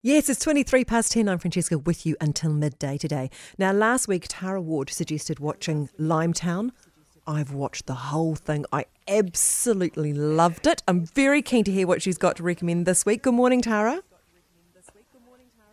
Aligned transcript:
Yes, 0.00 0.28
it's 0.28 0.38
23 0.38 0.84
past 0.84 1.10
10. 1.10 1.28
I'm 1.28 1.38
Francesca 1.38 1.76
with 1.76 2.06
you 2.06 2.14
until 2.20 2.52
midday 2.52 2.98
today. 2.98 3.30
Now, 3.58 3.72
last 3.72 4.06
week, 4.06 4.26
Tara 4.28 4.62
Ward 4.62 4.90
suggested 4.90 5.40
watching 5.40 5.88
Limetown. 5.98 6.70
I've 7.26 7.52
watched 7.52 7.86
the 7.86 7.94
whole 7.94 8.36
thing. 8.36 8.64
I 8.70 8.84
absolutely 9.08 10.12
loved 10.12 10.68
it. 10.68 10.84
I'm 10.86 11.04
very 11.04 11.42
keen 11.42 11.64
to 11.64 11.72
hear 11.72 11.88
what 11.88 12.00
she's 12.00 12.16
got 12.16 12.36
to 12.36 12.44
recommend 12.44 12.86
this 12.86 13.04
week. 13.04 13.22
Good 13.22 13.34
morning, 13.34 13.60
Tara. 13.60 14.02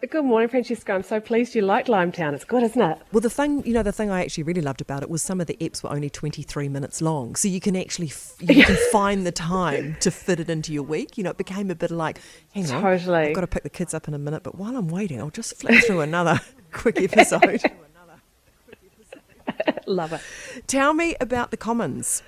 Good 0.02 0.24
morning, 0.26 0.50
Francesca. 0.50 0.94
I'm 0.94 1.02
so 1.04 1.20
pleased 1.20 1.56
you 1.56 1.64
liked 1.64 1.88
Limetown. 1.88 2.34
It's 2.34 2.44
good, 2.44 2.62
isn't 2.62 2.80
it? 2.82 3.00
Well, 3.12 3.22
the 3.22 3.30
thing, 3.30 3.66
you 3.66 3.74
know, 3.74 3.82
the 3.82 3.92
thing 3.92 4.12
I 4.12 4.22
actually 4.22 4.44
really 4.44 4.62
loved 4.62 4.82
about 4.82 5.02
it 5.02 5.10
was 5.10 5.24
some 5.24 5.42
of 5.42 5.48
the 5.48 5.58
eps 5.60 5.82
were 5.82 5.90
only 5.90 6.12
23 6.12 6.70
minutes 6.70 7.02
long. 7.02 7.36
So 7.36 7.48
you 7.48 7.60
can 7.60 7.76
actually, 7.76 8.12
you 8.40 8.64
can 8.66 8.78
find 8.92 9.26
the 9.26 9.32
time 9.32 9.98
to 10.02 10.12
fit 10.12 10.40
it 10.40 10.50
into 10.50 10.72
your 10.74 10.84
week. 10.84 11.18
You 11.18 11.24
know, 11.24 11.32
it 11.32 11.38
became 11.38 11.72
a 11.72 11.76
bit 11.76 11.90
like, 11.90 12.20
hang 12.54 12.70
on, 12.72 12.82
Totally. 12.82 13.30
I've 13.30 13.36
got 13.36 13.42
to 13.42 13.48
pick 13.48 13.64
the 13.64 13.70
kids 13.70 13.96
up 13.96 14.08
in 14.08 14.14
a 14.14 14.20
minute, 14.20 14.44
but 14.44 14.56
while 14.56 14.78
I'm 14.78 14.90
waiting, 14.90 15.20
I'll 15.20 15.32
just 15.32 15.56
flick 15.58 15.84
through 15.86 16.02
another 16.02 16.40
quick 16.72 17.02
episode. 17.02 17.64
Love 19.88 20.14
it. 20.14 20.22
Tell 20.68 20.94
me 20.94 21.16
about 21.20 21.50
the 21.50 21.58
Commons. 21.58 22.22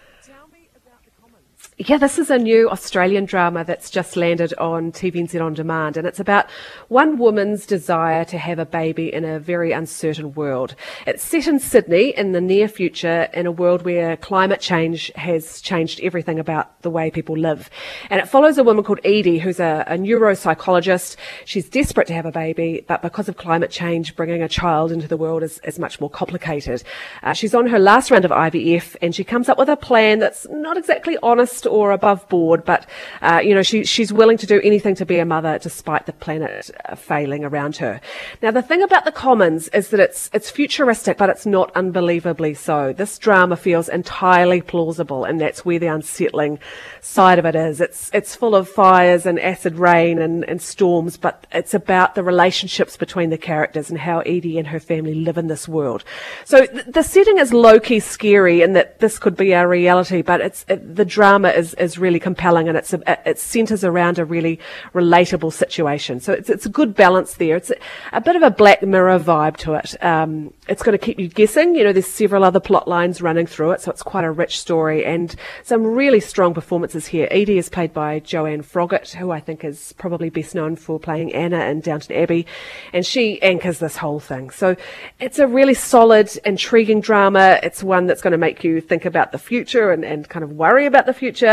Yeah, 1.80 2.00
this 2.00 2.18
is 2.18 2.32
a 2.32 2.40
new 2.40 2.68
Australian 2.72 3.26
drama 3.26 3.64
that's 3.64 3.92
just 3.92 4.18
landed 4.18 4.52
on 4.56 4.92
TVNZ 4.92 5.40
On 5.40 5.54
Demand, 5.54 5.96
and 5.96 6.08
it's 6.08 6.20
about 6.20 6.50
one 6.88 7.20
woman's 7.20 7.68
desire 7.68 8.26
to 8.26 8.38
have 8.40 8.58
a 8.58 8.66
baby 8.66 9.14
in 9.14 9.24
a 9.24 9.40
very 9.40 9.74
uncertain 9.74 10.34
world. 10.34 10.74
It's 11.06 11.22
set 11.22 11.46
in 11.46 11.60
Sydney 11.60 12.18
in 12.18 12.32
the 12.32 12.42
near 12.42 12.68
future 12.68 13.30
in 13.32 13.46
a 13.46 13.52
world 13.52 13.84
where 13.84 14.18
climate 14.18 14.60
change 14.60 15.12
has 15.14 15.62
changed 15.62 16.00
everything 16.02 16.40
about 16.40 16.82
the 16.82 16.90
way 16.90 17.12
people 17.12 17.38
live. 17.38 17.70
And 18.10 18.20
it 18.20 18.28
follows 18.28 18.58
a 18.58 18.64
woman 18.64 18.84
called 18.84 19.02
Edie, 19.06 19.38
who's 19.38 19.60
a, 19.60 19.84
a 19.86 19.98
neuropsychologist. 19.98 21.16
She's 21.46 21.70
desperate 21.70 22.08
to 22.08 22.14
have 22.16 22.26
a 22.26 22.32
baby, 22.32 22.86
but 22.88 23.04
because 23.04 23.30
of 23.30 23.38
climate 23.38 23.70
change, 23.70 24.16
bringing 24.16 24.42
a 24.42 24.50
child 24.50 24.92
into 24.92 25.08
the 25.08 25.16
world 25.16 25.44
is, 25.44 25.60
is 25.60 25.78
much 25.78 26.02
more 26.02 26.10
complicated. 26.10 26.82
Uh, 27.22 27.34
she's 27.34 27.54
on 27.54 27.68
her 27.68 27.78
last 27.78 28.10
round 28.10 28.26
of 28.26 28.32
IVF, 28.32 28.96
and 29.00 29.14
she 29.14 29.24
comes 29.24 29.48
up 29.48 29.60
with 29.60 29.70
a 29.70 29.78
plan 29.78 30.18
that's 30.18 30.48
not 30.50 30.76
exactly 30.76 31.20
honest 31.22 31.67
or 31.68 31.92
above 31.92 32.28
board, 32.30 32.66
but 32.66 32.88
uh, 33.22 33.42
you 33.44 33.54
know 33.54 33.64
she, 33.64 33.84
she's 33.84 34.12
willing 34.12 34.38
to 34.38 34.48
do 34.48 34.60
anything 34.64 34.96
to 34.96 35.06
be 35.06 35.20
a 35.20 35.26
mother 35.26 35.60
despite 35.60 36.06
the 36.06 36.14
planet 36.14 36.72
uh, 36.86 36.96
failing 36.96 37.44
around 37.44 37.78
her. 37.78 38.02
Now 38.42 38.52
the 38.52 38.62
thing 38.62 38.82
about 38.82 39.06
the 39.06 39.12
Commons 39.12 39.68
is 39.70 39.90
that 39.90 40.00
it's 40.00 40.30
it's 40.34 40.50
futuristic, 40.50 41.18
but 41.18 41.30
it's 41.30 41.46
not 41.46 41.72
unbelievably 41.76 42.56
so. 42.56 42.94
This 42.94 43.18
drama 43.18 43.56
feels 43.56 43.90
entirely 43.90 44.62
plausible, 44.62 45.26
and 45.26 45.40
that's 45.40 45.66
where 45.66 45.80
the 45.80 45.88
unsettling 45.88 46.60
side 47.02 47.40
of 47.40 47.46
it 47.46 47.56
is. 47.56 47.82
It's 47.82 48.10
it's 48.14 48.36
full 48.36 48.56
of 48.56 48.68
fires 48.68 49.26
and 49.26 49.40
acid 49.40 49.76
rain 49.76 50.20
and, 50.20 50.44
and 50.46 50.62
storms, 50.62 51.18
but 51.18 51.48
it's 51.52 51.74
about 51.74 52.16
the 52.16 52.24
relationships 52.24 52.98
between 52.98 53.30
the 53.30 53.38
characters 53.38 53.90
and 53.90 54.00
how 54.00 54.20
Edie 54.20 54.58
and 54.58 54.68
her 54.68 54.80
family 54.80 55.16
live 55.16 55.38
in 55.38 55.48
this 55.48 55.68
world. 55.68 56.04
So 56.46 56.66
th- 56.66 56.86
the 56.88 57.04
setting 57.04 57.38
is 57.38 57.54
low 57.54 57.80
key 57.80 58.00
scary, 58.00 58.62
and 58.62 58.76
that 58.76 59.00
this 59.00 59.20
could 59.20 59.36
be 59.36 59.54
our 59.54 59.68
reality, 59.68 60.22
but 60.22 60.42
it's 60.42 60.66
it, 60.68 60.96
the 60.96 61.06
drama 61.06 61.50
is 61.58 61.74
is 61.76 61.98
really 61.98 62.20
compelling, 62.20 62.68
and 62.70 62.78
it's 62.78 62.94
a, 62.94 63.30
it 63.30 63.40
centers 63.40 63.84
around 63.84 64.20
a 64.20 64.26
really 64.26 64.60
relatable 64.94 65.52
situation. 65.52 66.20
So 66.20 66.34
it's 66.34 66.50
it's 66.50 66.66
a 66.66 66.70
good 66.70 66.96
balance 66.96 67.36
there. 67.36 67.56
It's 67.58 67.72
a, 67.72 67.76
a 68.14 68.22
bit 68.22 68.36
of 68.36 68.44
a 68.44 68.52
Black 68.52 68.82
Mirror 68.82 69.20
vibe 69.20 69.58
to 69.58 69.74
it. 69.74 70.02
Um, 70.04 70.54
it's 70.68 70.84
going 70.84 70.98
to 70.98 71.04
keep 71.04 71.20
you 71.20 71.28
guessing. 71.28 71.76
You 71.76 71.84
know, 71.84 71.94
there's 71.94 72.08
several 72.08 72.44
other 72.44 72.60
plot 72.60 72.88
lines 72.88 73.22
running 73.22 73.48
through 73.48 73.72
it, 73.72 73.82
so 73.82 73.92
it's 73.92 74.04
quite 74.04 74.24
a 74.24 74.32
rich 74.32 74.60
story 74.60 75.06
and 75.06 75.36
some 75.64 75.86
really 75.86 76.20
strong 76.20 76.54
performances 76.54 77.08
here. 77.08 77.28
Edie 77.32 77.58
is 77.58 77.70
played 77.70 77.94
by 77.94 78.20
Joanne 78.20 78.64
Froggatt, 78.64 79.14
who 79.14 79.32
I 79.32 79.40
think 79.40 79.64
is 79.64 79.94
probably 79.94 80.30
best 80.30 80.56
known 80.56 80.76
for 80.76 81.00
playing 81.00 81.34
Anna 81.34 81.66
in 81.66 81.82
Downton 81.82 82.16
Abbey, 82.16 82.46
and 82.94 83.06
she 83.06 83.42
anchors 83.42 83.80
this 83.80 83.98
whole 83.98 84.20
thing. 84.20 84.50
So 84.50 84.76
it's 85.20 85.40
a 85.40 85.48
really 85.48 85.74
solid, 85.74 86.30
intriguing 86.46 87.02
drama. 87.02 87.60
It's 87.64 87.84
one 87.84 88.06
that's 88.06 88.22
going 88.22 88.32
to 88.32 88.38
make 88.38 88.64
you 88.64 88.82
think 88.82 89.06
about 89.06 89.32
the 89.32 89.38
future 89.38 89.92
and, 89.92 90.04
and 90.04 90.28
kind 90.28 90.44
of 90.44 90.52
worry 90.52 90.86
about 90.86 91.06
the 91.06 91.14
future. 91.14 91.47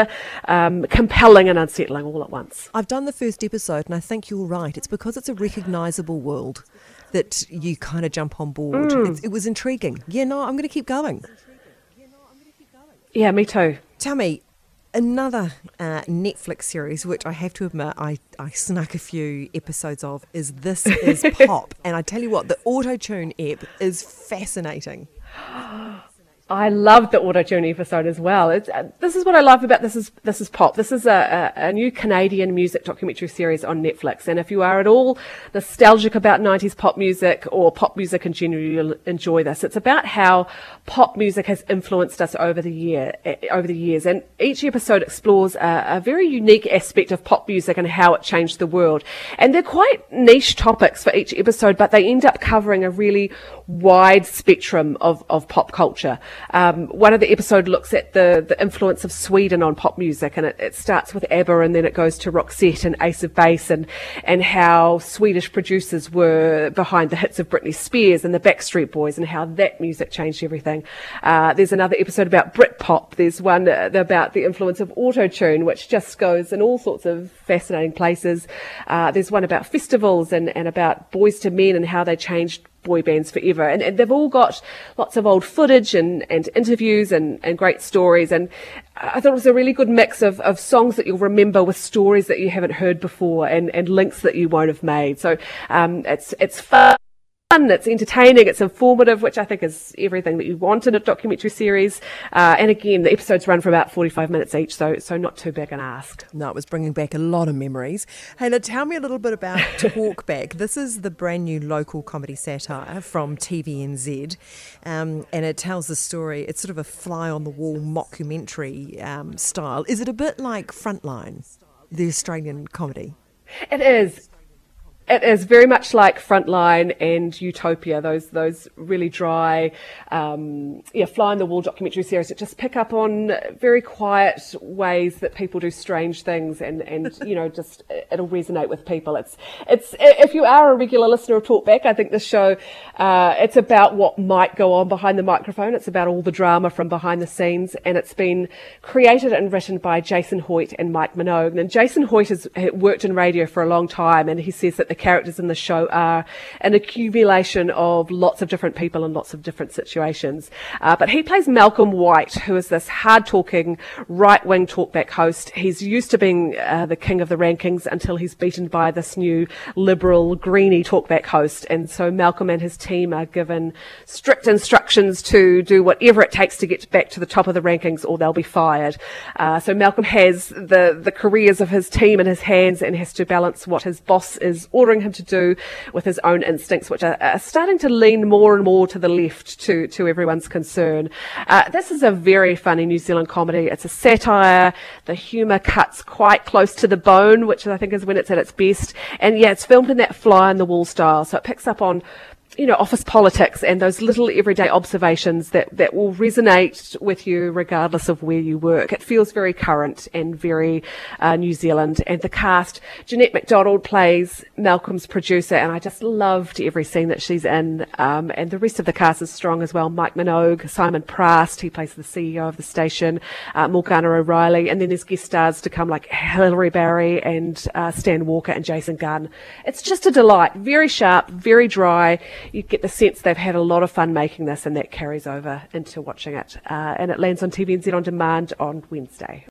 Um, 0.48 0.84
compelling 0.84 1.48
and 1.48 1.58
unsettling 1.58 2.04
all 2.04 2.22
at 2.22 2.30
once. 2.30 2.68
I've 2.74 2.88
done 2.88 3.04
the 3.04 3.12
first 3.12 3.42
episode, 3.42 3.86
and 3.86 3.94
I 3.94 4.00
think 4.00 4.30
you're 4.30 4.46
right. 4.46 4.76
It's 4.76 4.86
because 4.86 5.16
it's 5.16 5.28
a 5.28 5.34
recognisable 5.34 6.20
world 6.20 6.64
that 7.12 7.44
you 7.48 7.76
kind 7.76 8.04
of 8.04 8.12
jump 8.12 8.40
on 8.40 8.52
board. 8.52 8.92
It's, 8.92 9.20
it 9.20 9.28
was 9.28 9.46
intriguing. 9.46 10.02
Yeah, 10.08 10.24
no, 10.24 10.42
I'm 10.42 10.54
going 10.54 10.62
to 10.62 10.68
keep 10.68 10.86
going. 10.86 11.24
Yeah, 13.12 13.30
me 13.30 13.44
too. 13.44 13.78
Tell 13.98 14.16
me, 14.16 14.42
another 14.92 15.52
uh, 15.78 16.02
Netflix 16.02 16.62
series, 16.62 17.04
which 17.04 17.26
I 17.26 17.32
have 17.32 17.52
to 17.54 17.66
admit 17.66 17.94
I, 17.98 18.18
I 18.38 18.50
snuck 18.50 18.94
a 18.94 18.98
few 18.98 19.48
episodes 19.54 20.02
of, 20.04 20.24
is 20.32 20.52
This 20.52 20.86
Is 20.86 21.24
Pop. 21.46 21.74
and 21.84 21.96
I 21.96 22.02
tell 22.02 22.22
you 22.22 22.30
what, 22.30 22.48
the 22.48 22.58
auto 22.64 22.96
tune 22.96 23.32
app 23.38 23.64
is 23.80 24.02
fascinating. 24.02 25.08
I 26.50 26.68
love 26.68 27.10
the 27.10 27.18
auto 27.22 27.42
tune 27.42 27.64
episode 27.64 28.06
as 28.06 28.20
well. 28.20 28.50
Uh, 28.50 28.82
this 29.00 29.16
is 29.16 29.24
what 29.24 29.34
I 29.34 29.40
love 29.40 29.64
about 29.64 29.80
this 29.80 29.96
is 29.96 30.12
this 30.24 30.42
is 30.42 30.50
pop. 30.50 30.76
This 30.76 30.92
is 30.92 31.06
a, 31.06 31.52
a, 31.56 31.68
a, 31.68 31.72
new 31.72 31.90
Canadian 31.90 32.54
music 32.54 32.84
documentary 32.84 33.28
series 33.28 33.64
on 33.64 33.82
Netflix, 33.82 34.28
and 34.28 34.38
if 34.38 34.50
you 34.50 34.60
are 34.60 34.78
at 34.78 34.86
all 34.86 35.16
nostalgic 35.54 36.14
about 36.14 36.42
'90s 36.42 36.76
pop 36.76 36.98
music 36.98 37.46
or 37.50 37.72
pop 37.72 37.96
music 37.96 38.26
in 38.26 38.34
general, 38.34 38.62
you'll 38.62 38.94
enjoy 39.06 39.42
this. 39.42 39.64
It's 39.64 39.74
about 39.74 40.04
how 40.04 40.46
pop 40.84 41.16
music 41.16 41.46
has 41.46 41.64
influenced 41.70 42.20
us 42.20 42.36
over 42.38 42.60
the 42.60 42.70
year 42.70 43.14
uh, 43.24 43.36
over 43.50 43.66
the 43.66 43.74
years, 43.76 44.04
and 44.04 44.22
each 44.38 44.64
episode 44.64 45.02
explores 45.02 45.54
a, 45.54 45.84
a 45.86 46.00
very 46.00 46.26
unique 46.26 46.66
aspect 46.66 47.10
of 47.10 47.24
pop 47.24 47.48
music 47.48 47.78
and 47.78 47.88
how 47.88 48.12
it 48.12 48.22
changed 48.22 48.58
the 48.58 48.66
world. 48.66 49.02
And 49.38 49.54
they're 49.54 49.62
quite 49.62 50.12
niche 50.12 50.56
topics 50.56 51.04
for 51.04 51.14
each 51.14 51.32
episode, 51.32 51.78
but 51.78 51.90
they 51.90 52.06
end 52.06 52.26
up 52.26 52.38
covering 52.38 52.84
a 52.84 52.90
really 52.90 53.32
wide 53.66 54.26
spectrum 54.26 54.98
of, 55.00 55.24
of 55.30 55.48
pop 55.48 55.72
culture. 55.72 56.18
Um, 56.50 56.86
one 56.88 57.12
of 57.12 57.20
the 57.20 57.30
episode 57.30 57.68
looks 57.68 57.92
at 57.92 58.12
the, 58.12 58.44
the 58.46 58.60
influence 58.60 59.04
of 59.04 59.12
Sweden 59.12 59.62
on 59.62 59.74
pop 59.74 59.98
music, 59.98 60.36
and 60.36 60.46
it, 60.46 60.56
it 60.58 60.74
starts 60.74 61.14
with 61.14 61.24
ABBA, 61.30 61.60
and 61.60 61.74
then 61.74 61.84
it 61.84 61.94
goes 61.94 62.18
to 62.18 62.32
Roxette 62.32 62.84
and 62.84 62.96
Ace 63.00 63.22
of 63.22 63.34
Base, 63.34 63.70
and 63.70 63.86
and 64.24 64.42
how 64.42 64.98
Swedish 64.98 65.52
producers 65.52 66.10
were 66.10 66.70
behind 66.70 67.10
the 67.10 67.16
hits 67.16 67.38
of 67.38 67.48
Britney 67.48 67.74
Spears 67.74 68.24
and 68.24 68.34
the 68.34 68.40
Backstreet 68.40 68.90
Boys, 68.90 69.18
and 69.18 69.26
how 69.26 69.44
that 69.44 69.80
music 69.80 70.10
changed 70.10 70.42
everything. 70.42 70.84
Uh, 71.22 71.52
there's 71.54 71.72
another 71.72 71.96
episode 71.98 72.26
about 72.26 72.54
Britpop. 72.54 73.16
There's 73.16 73.40
one 73.40 73.68
uh, 73.68 73.90
about 73.94 74.32
the 74.32 74.44
influence 74.44 74.80
of 74.80 74.88
autotune, 74.96 75.64
which 75.64 75.88
just 75.88 76.18
goes 76.18 76.52
in 76.52 76.62
all 76.62 76.78
sorts 76.78 77.06
of 77.06 77.30
fascinating 77.30 77.92
places. 77.92 78.46
Uh, 78.86 79.10
there's 79.10 79.30
one 79.30 79.44
about 79.44 79.66
festivals 79.66 80.32
and, 80.32 80.54
and 80.56 80.68
about 80.68 81.10
Boyz 81.12 81.44
II 81.44 81.50
Men 81.52 81.76
and 81.76 81.86
how 81.86 82.04
they 82.04 82.16
changed 82.16 82.66
boy 82.84 83.02
bands 83.02 83.30
forever. 83.30 83.68
And, 83.68 83.82
and, 83.82 83.98
they've 83.98 84.12
all 84.12 84.28
got 84.28 84.62
lots 84.96 85.16
of 85.16 85.26
old 85.26 85.44
footage 85.44 85.94
and, 85.94 86.24
and 86.30 86.48
interviews 86.54 87.10
and, 87.10 87.40
and 87.42 87.58
great 87.58 87.82
stories. 87.82 88.30
And 88.30 88.48
I 88.96 89.20
thought 89.20 89.30
it 89.30 89.34
was 89.34 89.46
a 89.46 89.52
really 89.54 89.72
good 89.72 89.88
mix 89.88 90.22
of, 90.22 90.40
of 90.40 90.60
songs 90.60 90.96
that 90.96 91.06
you'll 91.06 91.18
remember 91.18 91.64
with 91.64 91.76
stories 91.76 92.28
that 92.28 92.38
you 92.38 92.50
haven't 92.50 92.72
heard 92.72 93.00
before 93.00 93.48
and, 93.48 93.74
and 93.74 93.88
links 93.88 94.20
that 94.20 94.36
you 94.36 94.48
won't 94.48 94.68
have 94.68 94.82
made. 94.82 95.18
So 95.18 95.36
um, 95.68 96.04
it's, 96.06 96.32
it's 96.38 96.60
fun. 96.60 96.96
It's 97.54 97.86
entertaining, 97.86 98.48
it's 98.48 98.60
informative, 98.60 99.22
which 99.22 99.38
I 99.38 99.44
think 99.44 99.62
is 99.62 99.94
everything 99.96 100.38
that 100.38 100.44
you 100.44 100.56
want 100.56 100.88
in 100.88 100.94
a 100.96 100.98
documentary 100.98 101.50
series. 101.50 102.00
Uh, 102.32 102.56
and 102.58 102.68
again, 102.68 103.02
the 103.02 103.12
episodes 103.12 103.46
run 103.46 103.60
for 103.60 103.68
about 103.68 103.92
45 103.92 104.28
minutes 104.28 104.56
each, 104.56 104.74
so 104.74 104.98
so 104.98 105.16
not 105.16 105.36
too 105.36 105.52
big 105.52 105.70
an 105.70 105.78
ask. 105.78 106.26
No, 106.32 106.48
it 106.48 106.54
was 106.56 106.66
bringing 106.66 106.92
back 106.92 107.14
a 107.14 107.18
lot 107.18 107.46
of 107.46 107.54
memories. 107.54 108.08
Hey, 108.40 108.48
now 108.48 108.58
tell 108.58 108.86
me 108.86 108.96
a 108.96 109.00
little 109.00 109.20
bit 109.20 109.32
about 109.32 109.58
Talkback. 109.78 110.54
this 110.54 110.76
is 110.76 111.02
the 111.02 111.12
brand 111.12 111.44
new 111.44 111.60
local 111.60 112.02
comedy 112.02 112.34
satire 112.34 113.00
from 113.00 113.36
TVNZ, 113.36 114.36
um, 114.84 115.24
and 115.32 115.44
it 115.44 115.56
tells 115.56 115.86
the 115.86 115.94
story. 115.94 116.42
It's 116.42 116.60
sort 116.60 116.70
of 116.70 116.78
a 116.78 116.84
fly 116.84 117.30
on 117.30 117.44
the 117.44 117.50
wall 117.50 117.78
mockumentary 117.78 119.00
um, 119.00 119.38
style. 119.38 119.84
Is 119.86 120.00
it 120.00 120.08
a 120.08 120.12
bit 120.12 120.40
like 120.40 120.72
Frontline, 120.72 121.46
the 121.92 122.08
Australian 122.08 122.66
comedy? 122.66 123.14
It 123.70 123.80
is. 123.80 124.28
It 125.06 125.22
is 125.22 125.44
very 125.44 125.66
much 125.66 125.92
like 125.92 126.18
Frontline 126.18 126.96
and 126.98 127.38
Utopia, 127.38 128.00
those 128.00 128.28
those 128.28 128.68
really 128.76 129.10
dry, 129.10 129.72
um, 130.10 130.82
yeah, 130.94 131.04
fly 131.04 131.32
on 131.32 131.38
the 131.38 131.44
wall 131.44 131.60
documentary 131.60 132.02
series 132.02 132.28
that 132.28 132.38
just 132.38 132.56
pick 132.56 132.74
up 132.74 132.94
on 132.94 133.30
very 133.60 133.82
quiet 133.82 134.54
ways 134.62 135.16
that 135.16 135.34
people 135.34 135.60
do 135.60 135.70
strange 135.70 136.22
things, 136.22 136.62
and, 136.62 136.80
and 136.80 137.18
you 137.26 137.34
know 137.34 137.50
just 137.50 137.82
it'll 138.10 138.28
resonate 138.28 138.70
with 138.70 138.86
people. 138.86 139.16
It's 139.16 139.36
it's 139.68 139.94
if 140.00 140.32
you 140.32 140.46
are 140.46 140.72
a 140.72 140.74
regular 140.74 141.06
listener 141.06 141.36
of 141.36 141.42
Talkback, 141.42 141.84
I 141.84 141.92
think 141.92 142.10
this 142.10 142.24
show 142.24 142.56
uh, 142.96 143.34
it's 143.38 143.58
about 143.58 143.96
what 143.96 144.18
might 144.18 144.56
go 144.56 144.72
on 144.72 144.88
behind 144.88 145.18
the 145.18 145.22
microphone. 145.22 145.74
It's 145.74 145.88
about 145.88 146.08
all 146.08 146.22
the 146.22 146.32
drama 146.32 146.70
from 146.70 146.88
behind 146.88 147.20
the 147.20 147.26
scenes, 147.26 147.74
and 147.84 147.98
it's 147.98 148.14
been 148.14 148.48
created 148.80 149.34
and 149.34 149.52
written 149.52 149.76
by 149.76 150.00
Jason 150.00 150.40
Hoyte 150.40 150.72
and 150.78 150.94
Mike 150.94 151.14
Minogue. 151.14 151.60
And 151.60 151.70
Jason 151.70 152.06
Hoyte 152.06 152.28
has 152.28 152.48
worked 152.72 153.04
in 153.04 153.14
radio 153.14 153.44
for 153.44 153.62
a 153.62 153.66
long 153.66 153.86
time, 153.86 154.30
and 154.30 154.40
he 154.40 154.50
says 154.50 154.76
that 154.76 154.88
the 154.94 155.02
characters 155.02 155.40
in 155.40 155.48
the 155.48 155.54
show 155.56 155.88
are 155.88 156.24
an 156.60 156.72
accumulation 156.72 157.68
of 157.70 158.12
lots 158.12 158.42
of 158.42 158.48
different 158.48 158.76
people 158.76 159.02
and 159.04 159.12
lots 159.12 159.34
of 159.34 159.42
different 159.42 159.72
situations. 159.72 160.52
Uh, 160.80 160.94
but 160.94 161.08
he 161.08 161.20
plays 161.20 161.48
Malcolm 161.48 161.90
White, 161.90 162.34
who 162.34 162.54
is 162.54 162.68
this 162.68 162.86
hard 162.86 163.26
talking, 163.26 163.76
right 164.06 164.44
wing 164.46 164.68
talkback 164.68 165.10
host. 165.10 165.50
He's 165.50 165.82
used 165.82 166.12
to 166.12 166.18
being 166.18 166.56
uh, 166.58 166.86
the 166.86 166.94
king 166.94 167.20
of 167.20 167.28
the 167.28 167.36
rankings 167.36 167.86
until 167.86 168.16
he's 168.16 168.36
beaten 168.36 168.68
by 168.68 168.92
this 168.92 169.16
new 169.16 169.48
liberal, 169.74 170.36
greeny 170.36 170.84
talkback 170.84 171.26
host. 171.26 171.66
And 171.68 171.90
so 171.90 172.12
Malcolm 172.12 172.48
and 172.48 172.62
his 172.62 172.76
team 172.76 173.12
are 173.12 173.26
given 173.26 173.72
strict 174.04 174.46
instructions 174.46 175.22
to 175.22 175.62
do 175.62 175.82
whatever 175.82 176.22
it 176.22 176.30
takes 176.30 176.56
to 176.58 176.68
get 176.68 176.88
back 176.92 177.10
to 177.10 177.20
the 177.20 177.26
top 177.26 177.48
of 177.48 177.54
the 177.54 177.62
rankings 177.62 178.04
or 178.04 178.16
they'll 178.16 178.32
be 178.32 178.42
fired. 178.44 178.96
Uh, 179.36 179.58
so 179.58 179.74
Malcolm 179.74 180.04
has 180.04 180.50
the, 180.50 180.96
the 181.02 181.12
careers 181.12 181.60
of 181.60 181.70
his 181.70 181.88
team 181.88 182.20
in 182.20 182.26
his 182.26 182.42
hands 182.42 182.80
and 182.80 182.94
has 182.94 183.12
to 183.14 183.26
balance 183.26 183.66
what 183.66 183.82
his 183.82 184.00
boss 184.00 184.36
is 184.36 184.68
ordering 184.84 185.00
him 185.00 185.12
to 185.12 185.22
do 185.22 185.56
with 185.94 186.04
his 186.04 186.20
own 186.24 186.42
instincts, 186.42 186.90
which 186.90 187.02
are, 187.02 187.16
are 187.22 187.38
starting 187.38 187.78
to 187.78 187.88
lean 187.88 188.28
more 188.28 188.54
and 188.54 188.64
more 188.64 188.86
to 188.86 188.98
the 188.98 189.08
left 189.08 189.58
to, 189.58 189.86
to 189.88 190.06
everyone's 190.06 190.46
concern. 190.46 191.08
Uh, 191.46 191.66
this 191.70 191.90
is 191.90 192.02
a 192.02 192.10
very 192.10 192.54
funny 192.54 192.84
New 192.84 192.98
Zealand 192.98 193.26
comedy. 193.26 193.68
It's 193.68 193.86
a 193.86 193.88
satire. 193.88 194.74
The 195.06 195.14
humour 195.14 195.58
cuts 195.58 196.02
quite 196.02 196.44
close 196.44 196.74
to 196.74 196.86
the 196.86 196.98
bone, 196.98 197.46
which 197.46 197.66
I 197.66 197.78
think 197.78 197.94
is 197.94 198.04
when 198.04 198.18
it's 198.18 198.30
at 198.30 198.36
its 198.36 198.52
best. 198.52 198.92
And 199.20 199.38
yeah, 199.38 199.52
it's 199.52 199.64
filmed 199.64 199.88
in 199.88 199.96
that 199.96 200.14
fly 200.14 200.50
on 200.50 200.58
the 200.58 200.66
wall 200.66 200.84
style. 200.84 201.24
So 201.24 201.38
it 201.38 201.44
picks 201.44 201.66
up 201.66 201.80
on 201.80 202.02
you 202.56 202.66
know, 202.66 202.74
office 202.74 203.02
politics 203.02 203.64
and 203.64 203.80
those 203.80 204.00
little 204.00 204.30
everyday 204.30 204.68
observations 204.68 205.50
that, 205.50 205.68
that 205.72 205.92
will 205.92 206.14
resonate 206.14 207.00
with 207.00 207.26
you 207.26 207.50
regardless 207.50 208.08
of 208.08 208.22
where 208.22 208.38
you 208.38 208.58
work. 208.58 208.92
It 208.92 209.02
feels 209.02 209.32
very 209.32 209.52
current 209.52 210.06
and 210.14 210.36
very 210.36 210.82
uh, 211.20 211.36
New 211.36 211.52
Zealand. 211.52 212.02
And 212.06 212.20
the 212.22 212.28
cast, 212.28 212.80
Jeanette 213.06 213.34
MacDonald 213.34 213.82
plays 213.82 214.44
Malcolm's 214.56 215.06
producer, 215.06 215.56
and 215.56 215.72
I 215.72 215.78
just 215.78 216.02
loved 216.02 216.60
every 216.60 216.84
scene 216.84 217.08
that 217.08 217.22
she's 217.22 217.44
in. 217.44 217.86
Um, 217.98 218.30
and 218.34 218.50
the 218.50 218.58
rest 218.58 218.78
of 218.78 218.86
the 218.86 218.92
cast 218.92 219.22
is 219.22 219.30
strong 219.30 219.62
as 219.62 219.74
well. 219.74 219.90
Mike 219.90 220.14
Minogue, 220.14 220.68
Simon 220.70 221.02
Prast, 221.02 221.60
he 221.60 221.70
plays 221.70 221.94
the 221.94 222.02
CEO 222.02 222.48
of 222.48 222.56
the 222.56 222.62
station, 222.62 223.20
uh, 223.54 223.66
Morgana 223.66 224.08
O'Reilly, 224.08 224.70
and 224.70 224.80
then 224.80 224.88
there's 224.88 225.04
guest 225.04 225.24
stars 225.24 225.60
to 225.62 225.70
come 225.70 225.88
like 225.88 226.06
Hilary 226.06 226.70
Barry 226.70 227.22
and 227.22 227.66
uh, 227.74 227.90
Stan 227.90 228.26
Walker 228.26 228.52
and 228.52 228.64
Jason 228.64 228.96
Gunn. 228.96 229.28
It's 229.66 229.82
just 229.82 230.06
a 230.06 230.10
delight. 230.10 230.54
Very 230.54 230.88
sharp, 230.88 231.28
very 231.30 231.66
dry 231.66 232.20
you 232.52 232.62
get 232.62 232.82
the 232.82 232.88
sense 232.88 233.22
they've 233.22 233.36
had 233.36 233.54
a 233.54 233.60
lot 233.60 233.82
of 233.82 233.90
fun 233.90 234.12
making 234.12 234.46
this, 234.46 234.66
and 234.66 234.76
that 234.76 234.90
carries 234.90 235.26
over 235.26 235.62
into 235.72 236.00
watching 236.00 236.34
it. 236.34 236.56
Uh, 236.70 236.94
and 236.98 237.10
it 237.10 237.18
lands 237.18 237.42
on 237.42 237.50
TVNZ 237.50 237.92
on 237.92 238.02
demand 238.02 238.52
on 238.60 238.84
Wednesday. 238.90 239.42